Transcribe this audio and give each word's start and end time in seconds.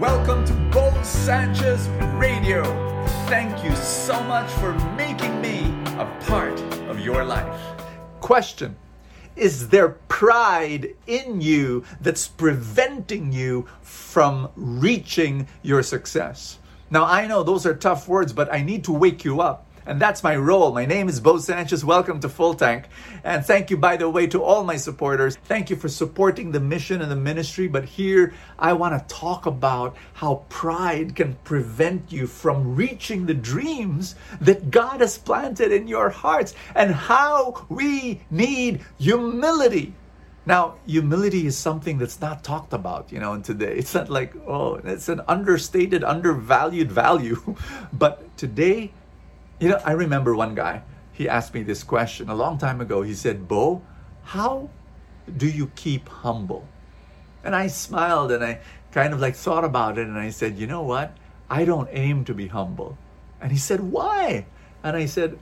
Welcome 0.00 0.46
to 0.46 0.54
Bo 0.72 0.90
Sanchez 1.02 1.86
Radio. 2.14 2.64
Thank 3.26 3.62
you 3.62 3.76
so 3.76 4.18
much 4.22 4.50
for 4.52 4.72
making 4.96 5.42
me 5.42 5.58
a 5.98 6.10
part 6.26 6.58
of 6.88 7.00
your 7.00 7.22
life. 7.22 7.60
Question 8.20 8.76
Is 9.36 9.68
there 9.68 9.90
pride 10.08 10.94
in 11.06 11.42
you 11.42 11.84
that's 12.00 12.26
preventing 12.26 13.30
you 13.30 13.68
from 13.82 14.48
reaching 14.56 15.46
your 15.60 15.82
success? 15.82 16.60
Now, 16.88 17.04
I 17.04 17.26
know 17.26 17.42
those 17.42 17.66
are 17.66 17.74
tough 17.74 18.08
words, 18.08 18.32
but 18.32 18.50
I 18.50 18.62
need 18.62 18.84
to 18.84 18.92
wake 18.92 19.22
you 19.22 19.42
up 19.42 19.66
and 19.86 20.00
that's 20.00 20.22
my 20.22 20.36
role. 20.36 20.72
My 20.72 20.86
name 20.86 21.08
is 21.08 21.20
Bo 21.20 21.38
Sanchez. 21.38 21.84
Welcome 21.84 22.20
to 22.20 22.28
Full 22.28 22.54
Tank. 22.54 22.86
And 23.24 23.44
thank 23.44 23.70
you, 23.70 23.76
by 23.76 23.96
the 23.96 24.08
way, 24.08 24.26
to 24.28 24.42
all 24.42 24.64
my 24.64 24.76
supporters. 24.76 25.36
Thank 25.44 25.70
you 25.70 25.76
for 25.76 25.88
supporting 25.88 26.52
the 26.52 26.60
mission 26.60 27.00
and 27.02 27.10
the 27.10 27.16
ministry. 27.16 27.66
But 27.66 27.84
here, 27.84 28.34
I 28.58 28.72
want 28.74 28.96
to 28.96 29.14
talk 29.14 29.46
about 29.46 29.96
how 30.14 30.44
pride 30.48 31.16
can 31.16 31.34
prevent 31.44 32.12
you 32.12 32.26
from 32.26 32.76
reaching 32.76 33.26
the 33.26 33.34
dreams 33.34 34.16
that 34.40 34.70
God 34.70 35.00
has 35.00 35.18
planted 35.18 35.72
in 35.72 35.88
your 35.88 36.10
hearts 36.10 36.54
and 36.74 36.94
how 36.94 37.66
we 37.68 38.20
need 38.30 38.82
humility. 38.98 39.94
Now, 40.46 40.76
humility 40.86 41.46
is 41.46 41.56
something 41.56 41.98
that's 41.98 42.20
not 42.20 42.42
talked 42.42 42.72
about, 42.72 43.12
you 43.12 43.20
know, 43.20 43.34
in 43.34 43.42
today. 43.42 43.74
It's 43.76 43.94
not 43.94 44.08
like, 44.08 44.34
oh, 44.46 44.76
it's 44.76 45.08
an 45.08 45.20
understated, 45.28 46.02
undervalued 46.02 46.90
value. 46.90 47.56
But 47.92 48.36
today, 48.36 48.92
you 49.60 49.68
know, 49.68 49.80
I 49.84 49.92
remember 49.92 50.34
one 50.34 50.54
guy, 50.54 50.82
he 51.12 51.28
asked 51.28 51.52
me 51.52 51.62
this 51.62 51.84
question 51.84 52.30
a 52.30 52.34
long 52.34 52.56
time 52.58 52.80
ago. 52.80 53.02
He 53.02 53.14
said, 53.14 53.46
Bo, 53.46 53.82
how 54.24 54.70
do 55.36 55.46
you 55.46 55.70
keep 55.76 56.08
humble? 56.08 56.66
And 57.44 57.54
I 57.54 57.66
smiled 57.66 58.32
and 58.32 58.42
I 58.42 58.60
kind 58.90 59.12
of 59.12 59.20
like 59.20 59.36
thought 59.36 59.64
about 59.64 59.98
it 59.98 60.06
and 60.06 60.18
I 60.18 60.30
said, 60.30 60.58
you 60.58 60.66
know 60.66 60.82
what? 60.82 61.16
I 61.48 61.64
don't 61.64 61.88
aim 61.92 62.24
to 62.24 62.34
be 62.34 62.48
humble. 62.48 62.96
And 63.40 63.52
he 63.52 63.58
said, 63.58 63.80
why? 63.80 64.46
And 64.82 64.96
I 64.96 65.06
said, 65.06 65.38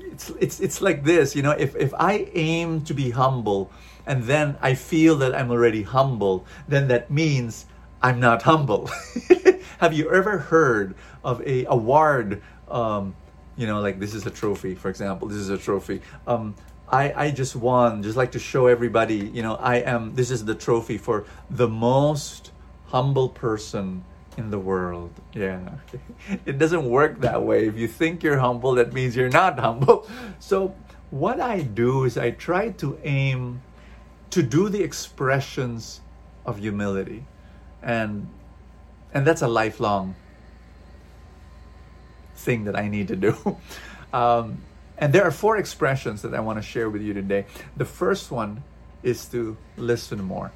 it's, 0.00 0.30
it's, 0.40 0.60
it's 0.60 0.80
like 0.80 1.04
this, 1.04 1.34
you 1.36 1.42
know, 1.42 1.52
if, 1.52 1.76
if 1.76 1.94
I 1.94 2.28
aim 2.34 2.82
to 2.84 2.94
be 2.94 3.10
humble 3.10 3.70
and 4.06 4.24
then 4.24 4.56
I 4.60 4.74
feel 4.74 5.16
that 5.18 5.34
I'm 5.34 5.50
already 5.50 5.82
humble, 5.82 6.44
then 6.68 6.88
that 6.88 7.10
means 7.10 7.66
I'm 8.02 8.20
not 8.20 8.42
humble. 8.42 8.90
Have 9.78 9.92
you 9.92 10.10
ever 10.10 10.38
heard 10.38 10.94
of 11.22 11.40
a 11.46 11.64
award 11.66 12.42
um, 12.68 13.14
you 13.56 13.66
know 13.66 13.80
like 13.80 13.98
this 13.98 14.14
is 14.14 14.26
a 14.26 14.30
trophy 14.30 14.74
for 14.74 14.88
example 14.88 15.28
this 15.28 15.38
is 15.38 15.50
a 15.50 15.58
trophy. 15.58 16.00
Um 16.26 16.54
I, 16.86 17.24
I 17.24 17.30
just 17.30 17.56
won 17.56 18.02
just 18.02 18.16
like 18.16 18.32
to 18.32 18.38
show 18.38 18.66
everybody 18.66 19.16
you 19.16 19.42
know 19.42 19.54
i 19.56 19.76
am 19.76 20.14
this 20.14 20.30
is 20.30 20.44
the 20.44 20.54
trophy 20.54 20.98
for 20.98 21.24
the 21.50 21.66
most 21.66 22.52
humble 22.86 23.30
person 23.30 24.04
in 24.36 24.50
the 24.50 24.58
world. 24.58 25.10
Yeah 25.32 25.60
it 26.46 26.58
doesn't 26.58 26.84
work 26.84 27.20
that 27.20 27.42
way. 27.42 27.66
If 27.66 27.76
you 27.78 27.88
think 27.88 28.22
you're 28.22 28.38
humble 28.38 28.74
that 28.74 28.92
means 28.92 29.16
you're 29.16 29.30
not 29.30 29.58
humble. 29.68 30.06
So 30.38 30.74
what 31.10 31.40
i 31.40 31.62
do 31.62 32.04
is 32.04 32.18
i 32.18 32.30
try 32.30 32.70
to 32.70 32.98
aim 33.04 33.62
to 34.30 34.42
do 34.42 34.68
the 34.68 34.82
expressions 34.82 36.00
of 36.44 36.58
humility. 36.58 37.24
And 37.82 38.28
and 39.14 39.26
that's 39.26 39.42
a 39.42 39.48
lifelong 39.48 40.16
thing 42.44 42.64
that 42.64 42.76
I 42.76 42.88
need 42.88 43.08
to 43.08 43.16
do. 43.16 43.34
Um, 44.14 44.58
and 44.96 45.12
there 45.12 45.24
are 45.24 45.32
four 45.32 45.56
expressions 45.56 46.22
that 46.22 46.34
I 46.34 46.38
want 46.38 46.56
to 46.58 46.62
share 46.62 46.88
with 46.88 47.02
you 47.02 47.14
today. 47.14 47.46
The 47.76 47.84
first 47.84 48.30
one 48.30 48.62
is 49.02 49.26
to 49.30 49.56
listen 49.76 50.22
more. 50.22 50.52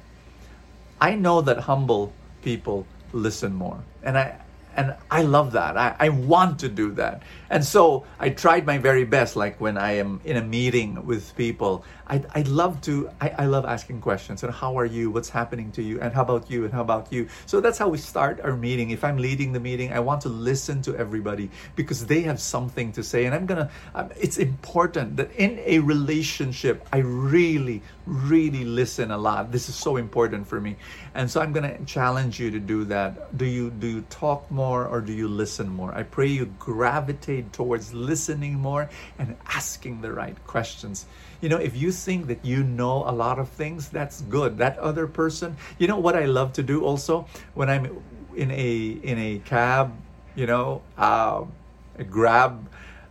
I 1.01 1.15
know 1.15 1.41
that 1.41 1.57
humble 1.59 2.13
people 2.41 2.87
listen 3.11 3.53
more. 3.53 3.83
And 4.01 4.17
I 4.17 4.39
and 4.75 4.95
I 5.11 5.23
love 5.23 5.53
that. 5.53 5.77
I, 5.77 5.95
I 5.99 6.09
want 6.09 6.59
to 6.59 6.69
do 6.69 6.91
that. 6.93 7.23
And 7.49 7.65
so 7.65 8.05
I 8.19 8.29
tried 8.29 8.65
my 8.65 8.77
very 8.77 9.03
best. 9.03 9.35
Like 9.35 9.59
when 9.59 9.77
I 9.77 9.93
am 9.93 10.21
in 10.23 10.37
a 10.37 10.41
meeting 10.43 11.05
with 11.05 11.35
people, 11.35 11.83
I, 12.07 12.23
I 12.33 12.41
love 12.43 12.79
to, 12.81 13.09
I, 13.19 13.29
I 13.29 13.45
love 13.45 13.65
asking 13.65 14.01
questions. 14.01 14.43
And 14.43 14.53
how 14.53 14.77
are 14.77 14.85
you? 14.85 15.09
What's 15.09 15.29
happening 15.29 15.71
to 15.73 15.83
you? 15.83 15.99
And 15.99 16.13
how 16.13 16.21
about 16.21 16.49
you? 16.49 16.63
And 16.65 16.73
how 16.73 16.81
about 16.81 17.11
you? 17.11 17.27
So 17.45 17.59
that's 17.59 17.77
how 17.77 17.89
we 17.89 17.97
start 17.97 18.39
our 18.41 18.55
meeting. 18.55 18.91
If 18.91 19.03
I'm 19.03 19.17
leading 19.17 19.51
the 19.51 19.59
meeting, 19.59 19.91
I 19.91 19.99
want 19.99 20.21
to 20.21 20.29
listen 20.29 20.81
to 20.83 20.95
everybody 20.95 21.49
because 21.75 22.05
they 22.05 22.21
have 22.21 22.39
something 22.39 22.91
to 22.93 23.03
say. 23.03 23.25
And 23.25 23.33
I'm 23.33 23.47
going 23.47 23.65
to, 23.65 23.69
um, 23.95 24.09
it's 24.19 24.37
important 24.37 25.17
that 25.17 25.31
in 25.33 25.59
a 25.65 25.79
relationship, 25.79 26.87
I 26.93 26.99
really, 26.99 27.81
really 28.05 28.63
listen 28.63 29.11
a 29.11 29.17
lot. 29.17 29.51
This 29.51 29.69
is 29.69 29.75
so 29.75 29.97
important 29.97 30.47
for 30.47 30.61
me. 30.61 30.77
And 31.15 31.29
so 31.29 31.41
I'm 31.41 31.51
going 31.51 31.69
to 31.69 31.83
challenge 31.85 32.39
you 32.39 32.51
to 32.51 32.59
do 32.59 32.85
that. 32.85 33.35
Do 33.37 33.45
you, 33.45 33.71
do 33.71 33.87
you 33.87 34.01
talk 34.09 34.49
more? 34.51 34.68
More 34.69 34.85
or 34.85 35.01
do 35.01 35.13
you 35.13 35.27
listen 35.27 35.67
more? 35.67 35.91
I 36.01 36.03
pray 36.03 36.27
you 36.27 36.45
gravitate 36.59 37.51
towards 37.59 37.93
listening 38.09 38.53
more 38.69 38.83
and 39.17 39.35
asking 39.59 40.01
the 40.01 40.11
right 40.13 40.37
questions. 40.45 41.07
You 41.41 41.49
know, 41.49 41.57
if 41.69 41.73
you 41.75 41.91
think 41.91 42.27
that 42.27 42.45
you 42.45 42.63
know 42.63 42.97
a 43.09 43.13
lot 43.23 43.39
of 43.39 43.49
things, 43.49 43.89
that's 43.89 44.21
good. 44.37 44.57
That 44.59 44.77
other 44.77 45.07
person, 45.07 45.57
you 45.79 45.87
know 45.87 45.99
what 46.05 46.15
I 46.15 46.25
love 46.25 46.53
to 46.59 46.63
do 46.73 46.85
also 46.85 47.25
when 47.55 47.67
I'm 47.73 47.85
in 48.35 48.51
a 48.51 48.73
in 49.11 49.17
a 49.17 49.31
cab, 49.53 49.85
you 50.35 50.45
know, 50.45 50.81
uh, 50.97 51.45
a 51.97 52.03
grab 52.03 52.69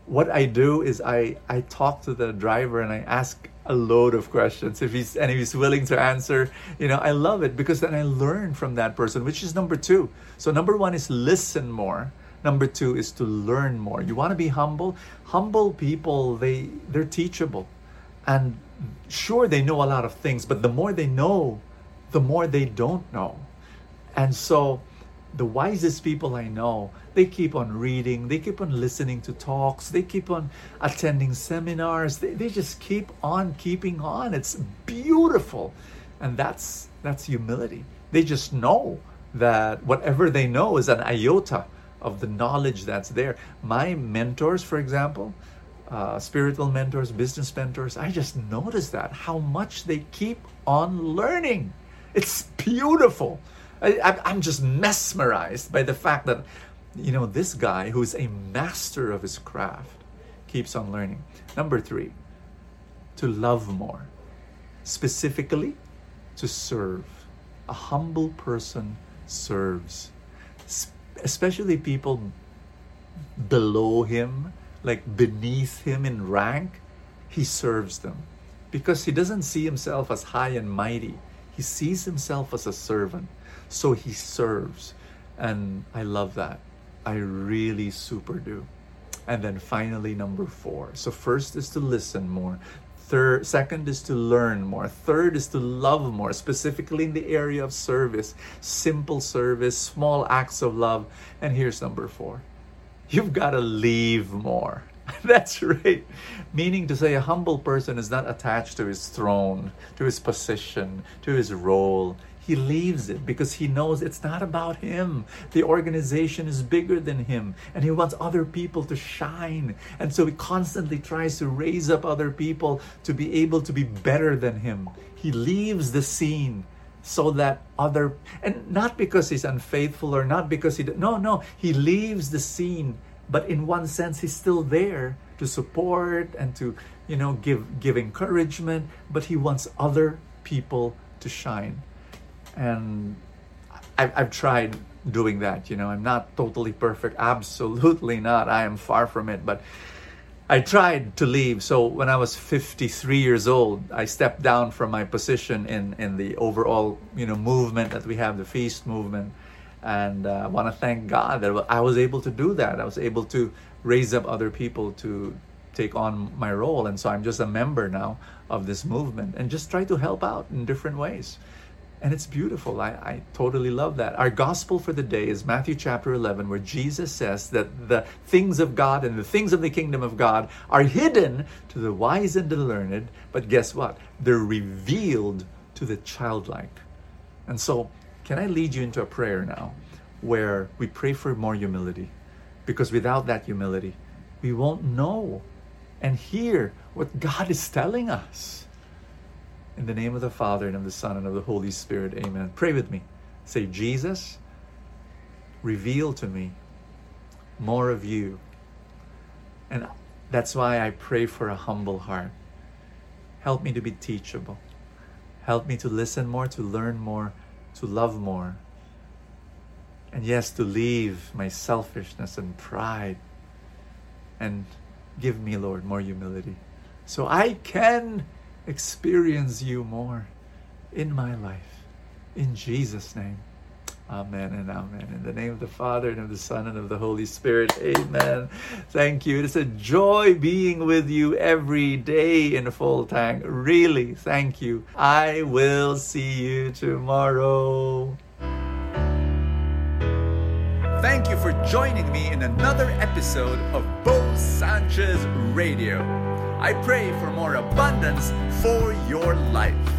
what 0.08 0.30
I 0.30 0.46
do 0.46 0.82
is 0.90 1.02
I 1.04 1.36
I 1.48 1.60
talk 1.62 2.02
to 2.02 2.14
the 2.14 2.32
driver 2.32 2.80
and 2.80 2.92
I 2.92 3.00
ask 3.20 3.36
a 3.68 3.74
load 3.74 4.14
of 4.14 4.30
questions 4.30 4.82
if 4.82 4.92
he's 4.92 5.14
and 5.16 5.30
if 5.30 5.36
he's 5.36 5.54
willing 5.54 5.84
to 5.86 6.00
answer. 6.00 6.50
You 6.78 6.88
know 6.88 6.98
i 6.98 7.12
love 7.12 7.42
it 7.42 7.56
because 7.56 7.80
then 7.80 7.94
i 7.94 8.02
learn 8.02 8.54
from 8.54 8.74
that 8.74 8.96
person 8.96 9.24
which 9.24 9.42
is 9.42 9.54
number 9.54 9.76
two. 9.76 10.08
So 10.38 10.50
number 10.50 10.76
one 10.76 10.94
is 10.94 11.08
listen 11.08 11.70
more. 11.70 12.12
Number 12.42 12.66
two 12.66 12.96
is 12.96 13.12
to 13.12 13.24
learn 13.24 13.78
more. 13.78 14.00
You 14.00 14.14
want 14.14 14.30
to 14.30 14.36
be 14.36 14.48
humble? 14.48 14.96
Humble 15.24 15.72
people 15.72 16.36
they 16.36 16.70
they're 16.88 17.04
teachable. 17.04 17.68
And 18.26 18.58
sure 19.08 19.48
they 19.48 19.62
know 19.62 19.82
a 19.82 19.88
lot 19.94 20.04
of 20.04 20.14
things 20.14 20.44
but 20.46 20.62
the 20.62 20.68
more 20.68 20.92
they 20.92 21.06
know 21.06 21.60
the 22.10 22.20
more 22.20 22.46
they 22.46 22.64
don't 22.64 23.04
know. 23.12 23.38
And 24.16 24.34
so 24.34 24.80
the 25.34 25.44
wisest 25.44 26.02
people 26.02 26.34
I 26.36 26.48
know, 26.48 26.90
they 27.14 27.26
keep 27.26 27.54
on 27.54 27.76
reading, 27.76 28.28
they 28.28 28.38
keep 28.38 28.60
on 28.60 28.80
listening 28.80 29.20
to 29.22 29.32
talks, 29.32 29.90
they 29.90 30.02
keep 30.02 30.30
on 30.30 30.50
attending 30.80 31.34
seminars, 31.34 32.18
they, 32.18 32.34
they 32.34 32.48
just 32.48 32.80
keep 32.80 33.10
on 33.22 33.54
keeping 33.54 34.00
on. 34.00 34.34
It's 34.34 34.56
beautiful. 34.86 35.72
And 36.20 36.36
that's 36.36 36.88
that's 37.02 37.24
humility. 37.24 37.84
They 38.10 38.24
just 38.24 38.52
know 38.52 38.98
that 39.34 39.84
whatever 39.84 40.30
they 40.30 40.46
know 40.46 40.78
is 40.78 40.88
an 40.88 41.00
iota 41.00 41.64
of 42.00 42.20
the 42.20 42.26
knowledge 42.26 42.84
that's 42.84 43.10
there. 43.10 43.36
My 43.62 43.94
mentors, 43.94 44.62
for 44.62 44.78
example, 44.78 45.34
uh, 45.90 46.18
spiritual 46.18 46.70
mentors, 46.70 47.12
business 47.12 47.54
mentors, 47.54 47.96
I 47.96 48.10
just 48.10 48.36
notice 48.36 48.90
that 48.90 49.12
how 49.12 49.38
much 49.38 49.84
they 49.84 50.04
keep 50.12 50.38
on 50.66 51.00
learning. 51.02 51.72
It's 52.14 52.44
beautiful. 52.56 53.40
I, 53.80 54.20
I'm 54.24 54.40
just 54.40 54.62
mesmerized 54.62 55.72
by 55.72 55.82
the 55.82 55.94
fact 55.94 56.26
that, 56.26 56.44
you 56.96 57.12
know, 57.12 57.26
this 57.26 57.54
guy 57.54 57.90
who's 57.90 58.14
a 58.14 58.26
master 58.26 59.12
of 59.12 59.22
his 59.22 59.38
craft 59.38 60.04
keeps 60.46 60.74
on 60.74 60.90
learning. 60.90 61.22
Number 61.56 61.80
three, 61.80 62.12
to 63.16 63.28
love 63.28 63.68
more. 63.68 64.06
Specifically, 64.84 65.76
to 66.36 66.48
serve. 66.48 67.04
A 67.68 67.72
humble 67.72 68.30
person 68.30 68.96
serves, 69.26 70.10
especially 71.22 71.76
people 71.76 72.32
below 73.48 74.04
him, 74.04 74.52
like 74.82 75.16
beneath 75.16 75.82
him 75.82 76.06
in 76.06 76.30
rank. 76.30 76.80
He 77.28 77.44
serves 77.44 77.98
them 77.98 78.16
because 78.70 79.04
he 79.04 79.12
doesn't 79.12 79.42
see 79.42 79.64
himself 79.64 80.10
as 80.10 80.22
high 80.22 80.50
and 80.50 80.70
mighty. 80.70 81.18
He 81.54 81.62
sees 81.62 82.04
himself 82.04 82.54
as 82.54 82.66
a 82.66 82.72
servant. 82.72 83.28
So 83.68 83.92
he 83.92 84.12
serves. 84.12 84.94
And 85.36 85.84
I 85.94 86.02
love 86.02 86.34
that. 86.34 86.60
I 87.04 87.14
really 87.14 87.90
super 87.90 88.34
do. 88.34 88.66
And 89.26 89.42
then 89.42 89.58
finally, 89.58 90.14
number 90.14 90.46
four. 90.46 90.90
So, 90.94 91.10
first 91.10 91.54
is 91.54 91.68
to 91.70 91.80
listen 91.80 92.28
more. 92.28 92.58
Third, 92.96 93.46
second 93.46 93.88
is 93.88 94.02
to 94.02 94.14
learn 94.14 94.62
more. 94.62 94.88
Third 94.88 95.36
is 95.36 95.46
to 95.48 95.58
love 95.58 96.12
more, 96.12 96.32
specifically 96.34 97.04
in 97.04 97.14
the 97.14 97.28
area 97.28 97.64
of 97.64 97.72
service, 97.72 98.34
simple 98.60 99.20
service, 99.20 99.78
small 99.78 100.26
acts 100.28 100.60
of 100.60 100.76
love. 100.76 101.06
And 101.40 101.56
here's 101.56 101.80
number 101.80 102.08
four 102.08 102.42
you've 103.08 103.32
got 103.32 103.50
to 103.50 103.60
leave 103.60 104.32
more. 104.32 104.82
That's 105.24 105.62
right. 105.62 106.04
Meaning 106.52 106.86
to 106.88 106.96
say, 106.96 107.14
a 107.14 107.20
humble 107.20 107.58
person 107.58 107.98
is 107.98 108.10
not 108.10 108.28
attached 108.28 108.76
to 108.76 108.84
his 108.84 109.08
throne, 109.08 109.72
to 109.96 110.04
his 110.04 110.20
position, 110.20 111.02
to 111.22 111.32
his 111.32 111.52
role 111.52 112.16
he 112.48 112.56
leaves 112.56 113.10
it 113.10 113.26
because 113.26 113.52
he 113.52 113.68
knows 113.68 114.00
it's 114.00 114.24
not 114.24 114.42
about 114.42 114.76
him. 114.76 115.26
The 115.50 115.64
organization 115.64 116.48
is 116.48 116.62
bigger 116.62 116.98
than 116.98 117.26
him 117.26 117.54
and 117.74 117.84
he 117.84 117.90
wants 117.90 118.14
other 118.18 118.42
people 118.42 118.84
to 118.84 118.96
shine. 118.96 119.74
And 119.98 120.14
so 120.14 120.24
he 120.24 120.32
constantly 120.32 120.98
tries 120.98 121.36
to 121.40 121.46
raise 121.46 121.90
up 121.90 122.06
other 122.06 122.30
people 122.30 122.80
to 123.04 123.12
be 123.12 123.34
able 123.42 123.60
to 123.60 123.70
be 123.74 123.84
better 123.84 124.34
than 124.34 124.60
him. 124.60 124.88
He 125.14 125.30
leaves 125.30 125.92
the 125.92 126.00
scene 126.00 126.64
so 127.02 127.32
that 127.32 127.60
other 127.78 128.16
and 128.42 128.70
not 128.70 128.96
because 128.96 129.28
he's 129.28 129.44
unfaithful 129.44 130.16
or 130.16 130.24
not 130.24 130.48
because 130.48 130.78
he 130.78 130.84
no 130.84 131.18
no 131.18 131.42
he 131.56 131.74
leaves 131.74 132.30
the 132.30 132.40
scene 132.40 132.96
but 133.28 133.48
in 133.48 133.66
one 133.66 133.86
sense 133.86 134.20
he's 134.20 134.34
still 134.34 134.62
there 134.62 135.16
to 135.36 135.46
support 135.46 136.34
and 136.38 136.56
to 136.56 136.74
you 137.06 137.16
know 137.16 137.34
give 137.34 137.78
give 137.78 137.96
encouragement 137.96 138.88
but 139.10 139.24
he 139.24 139.36
wants 139.36 139.68
other 139.78 140.18
people 140.44 140.96
to 141.20 141.28
shine 141.28 141.80
and 142.58 143.16
I've, 143.96 144.12
I've 144.16 144.30
tried 144.30 144.76
doing 145.08 145.38
that 145.38 145.70
you 145.70 145.76
know 145.76 145.88
i'm 145.88 146.02
not 146.02 146.36
totally 146.36 146.72
perfect 146.72 147.16
absolutely 147.18 148.20
not 148.20 148.48
i 148.48 148.64
am 148.64 148.76
far 148.76 149.06
from 149.06 149.28
it 149.28 149.46
but 149.46 149.62
I 150.50 150.60
tried 150.60 151.18
to 151.18 151.26
leave. 151.26 151.62
So 151.62 151.86
when 151.86 152.08
I 152.08 152.16
was 152.16 152.34
53 152.34 153.18
years 153.18 153.46
old, 153.46 153.92
I 153.92 154.06
stepped 154.06 154.40
down 154.40 154.70
from 154.70 154.90
my 154.90 155.04
position 155.04 155.66
in, 155.66 155.94
in 155.98 156.16
the 156.16 156.36
overall 156.38 156.98
you 157.14 157.26
know 157.26 157.36
movement 157.36 157.90
that 157.90 158.06
we 158.06 158.16
have, 158.16 158.38
the 158.38 158.46
feast 158.46 158.86
movement. 158.86 159.32
And 159.82 160.26
uh, 160.26 160.44
I 160.44 160.46
want 160.46 160.66
to 160.68 160.72
thank 160.72 161.06
God 161.06 161.42
that 161.42 161.66
I 161.68 161.80
was 161.80 161.98
able 161.98 162.22
to 162.22 162.30
do 162.30 162.54
that. 162.54 162.80
I 162.80 162.84
was 162.84 162.96
able 162.96 163.24
to 163.26 163.52
raise 163.82 164.14
up 164.14 164.26
other 164.26 164.50
people 164.50 164.92
to 164.92 165.36
take 165.74 165.94
on 165.94 166.32
my 166.38 166.52
role. 166.52 166.86
And 166.86 166.98
so 166.98 167.10
I'm 167.10 167.22
just 167.22 167.40
a 167.40 167.46
member 167.46 167.88
now 167.88 168.18
of 168.48 168.66
this 168.66 168.86
movement 168.86 169.34
and 169.36 169.50
just 169.50 169.70
try 169.70 169.84
to 169.84 169.96
help 169.96 170.24
out 170.24 170.46
in 170.50 170.64
different 170.64 170.96
ways 170.96 171.38
and 172.00 172.12
it's 172.12 172.26
beautiful. 172.26 172.80
I, 172.80 172.90
I 172.90 173.22
totally 173.32 173.70
love 173.70 173.96
that. 173.96 174.18
Our 174.18 174.30
gospel 174.30 174.78
for 174.78 174.92
the 174.92 175.02
day 175.02 175.28
is 175.28 175.44
Matthew 175.44 175.74
chapter 175.74 176.12
11, 176.12 176.48
where 176.48 176.58
Jesus 176.58 177.10
says 177.12 177.50
that 177.50 177.88
the 177.88 178.02
things 178.26 178.60
of 178.60 178.74
God 178.74 179.04
and 179.04 179.18
the 179.18 179.24
things 179.24 179.52
of 179.52 179.60
the 179.60 179.70
kingdom 179.70 180.02
of 180.02 180.16
God 180.16 180.48
are 180.70 180.82
hidden 180.82 181.46
to 181.70 181.78
the 181.78 181.92
wise 181.92 182.36
and 182.36 182.48
the 182.48 182.56
learned, 182.56 183.08
but 183.32 183.48
guess 183.48 183.74
what? 183.74 183.98
They're 184.20 184.38
revealed 184.38 185.44
to 185.74 185.84
the 185.84 185.96
childlike. 185.98 186.80
And 187.46 187.60
so, 187.60 187.90
can 188.24 188.38
I 188.38 188.46
lead 188.46 188.74
you 188.74 188.82
into 188.82 189.02
a 189.02 189.06
prayer 189.06 189.44
now 189.44 189.74
where 190.20 190.68
we 190.78 190.86
pray 190.86 191.14
for 191.14 191.34
more 191.34 191.54
humility? 191.54 192.10
Because 192.66 192.92
without 192.92 193.26
that 193.26 193.44
humility, 193.44 193.96
we 194.42 194.52
won't 194.52 194.84
know 194.84 195.42
and 196.00 196.16
hear 196.16 196.72
what 196.94 197.18
God 197.18 197.50
is 197.50 197.68
telling 197.68 198.10
us. 198.10 198.66
In 199.78 199.86
the 199.86 199.94
name 199.94 200.16
of 200.16 200.20
the 200.20 200.28
Father, 200.28 200.66
and 200.66 200.74
of 200.74 200.82
the 200.82 200.90
Son, 200.90 201.16
and 201.16 201.24
of 201.24 201.34
the 201.34 201.40
Holy 201.40 201.70
Spirit, 201.70 202.12
amen. 202.26 202.50
Pray 202.56 202.72
with 202.72 202.90
me. 202.90 203.00
Say, 203.44 203.64
Jesus, 203.66 204.38
reveal 205.62 206.12
to 206.14 206.26
me 206.26 206.50
more 207.60 207.88
of 207.88 208.04
you. 208.04 208.40
And 209.70 209.86
that's 210.32 210.56
why 210.56 210.84
I 210.84 210.90
pray 210.90 211.26
for 211.26 211.48
a 211.48 211.54
humble 211.54 212.00
heart. 212.00 212.32
Help 213.38 213.62
me 213.62 213.72
to 213.72 213.80
be 213.80 213.92
teachable. 213.92 214.58
Help 215.42 215.68
me 215.68 215.76
to 215.76 215.88
listen 215.88 216.26
more, 216.26 216.48
to 216.48 216.60
learn 216.62 216.98
more, 216.98 217.32
to 217.76 217.86
love 217.86 218.18
more. 218.18 218.56
And 220.12 220.24
yes, 220.24 220.50
to 220.50 220.64
leave 220.64 221.32
my 221.34 221.46
selfishness 221.46 222.36
and 222.36 222.56
pride. 222.56 223.18
And 224.40 224.64
give 225.20 225.38
me, 225.38 225.56
Lord, 225.56 225.84
more 225.84 226.00
humility. 226.00 226.56
So 227.06 227.28
I 227.28 227.54
can 227.62 228.26
experience 228.68 229.62
you 229.62 229.82
more 229.82 230.26
in 230.92 231.12
my 231.12 231.34
life. 231.36 231.82
In 232.36 232.54
Jesus' 232.54 233.16
name. 233.16 233.38
Amen 234.10 234.52
and 234.54 234.70
amen. 234.70 235.08
In 235.14 235.22
the 235.22 235.32
name 235.32 235.52
of 235.52 235.60
the 235.60 235.66
Father 235.66 236.08
and 236.10 236.18
of 236.18 236.30
the 236.30 236.36
Son 236.36 236.66
and 236.66 236.78
of 236.78 236.88
the 236.88 236.96
Holy 236.96 237.26
Spirit. 237.26 237.76
Amen. 237.78 238.48
Thank 238.90 239.26
you. 239.26 239.42
It's 239.42 239.56
a 239.56 239.64
joy 239.64 240.34
being 240.34 240.86
with 240.86 241.10
you 241.10 241.36
every 241.36 241.96
day 241.96 242.56
in 242.56 242.70
full 242.70 243.04
tank. 243.04 243.42
Really, 243.44 244.14
thank 244.14 244.62
you. 244.62 244.84
I 244.96 245.42
will 245.42 245.96
see 245.96 246.32
you 246.32 246.70
tomorrow. 246.70 248.16
Thank 251.02 251.28
you 251.28 251.36
for 251.36 251.52
joining 251.66 252.10
me 252.10 252.28
in 252.28 252.42
another 252.42 252.90
episode 253.00 253.58
of 253.74 253.84
Bo 254.04 254.34
Sanchez 254.36 255.22
Radio. 255.54 256.27
I 256.60 256.72
pray 256.72 257.12
for 257.20 257.30
more 257.30 257.54
abundance 257.54 258.32
for 258.60 258.92
your 259.08 259.36
life. 259.36 259.97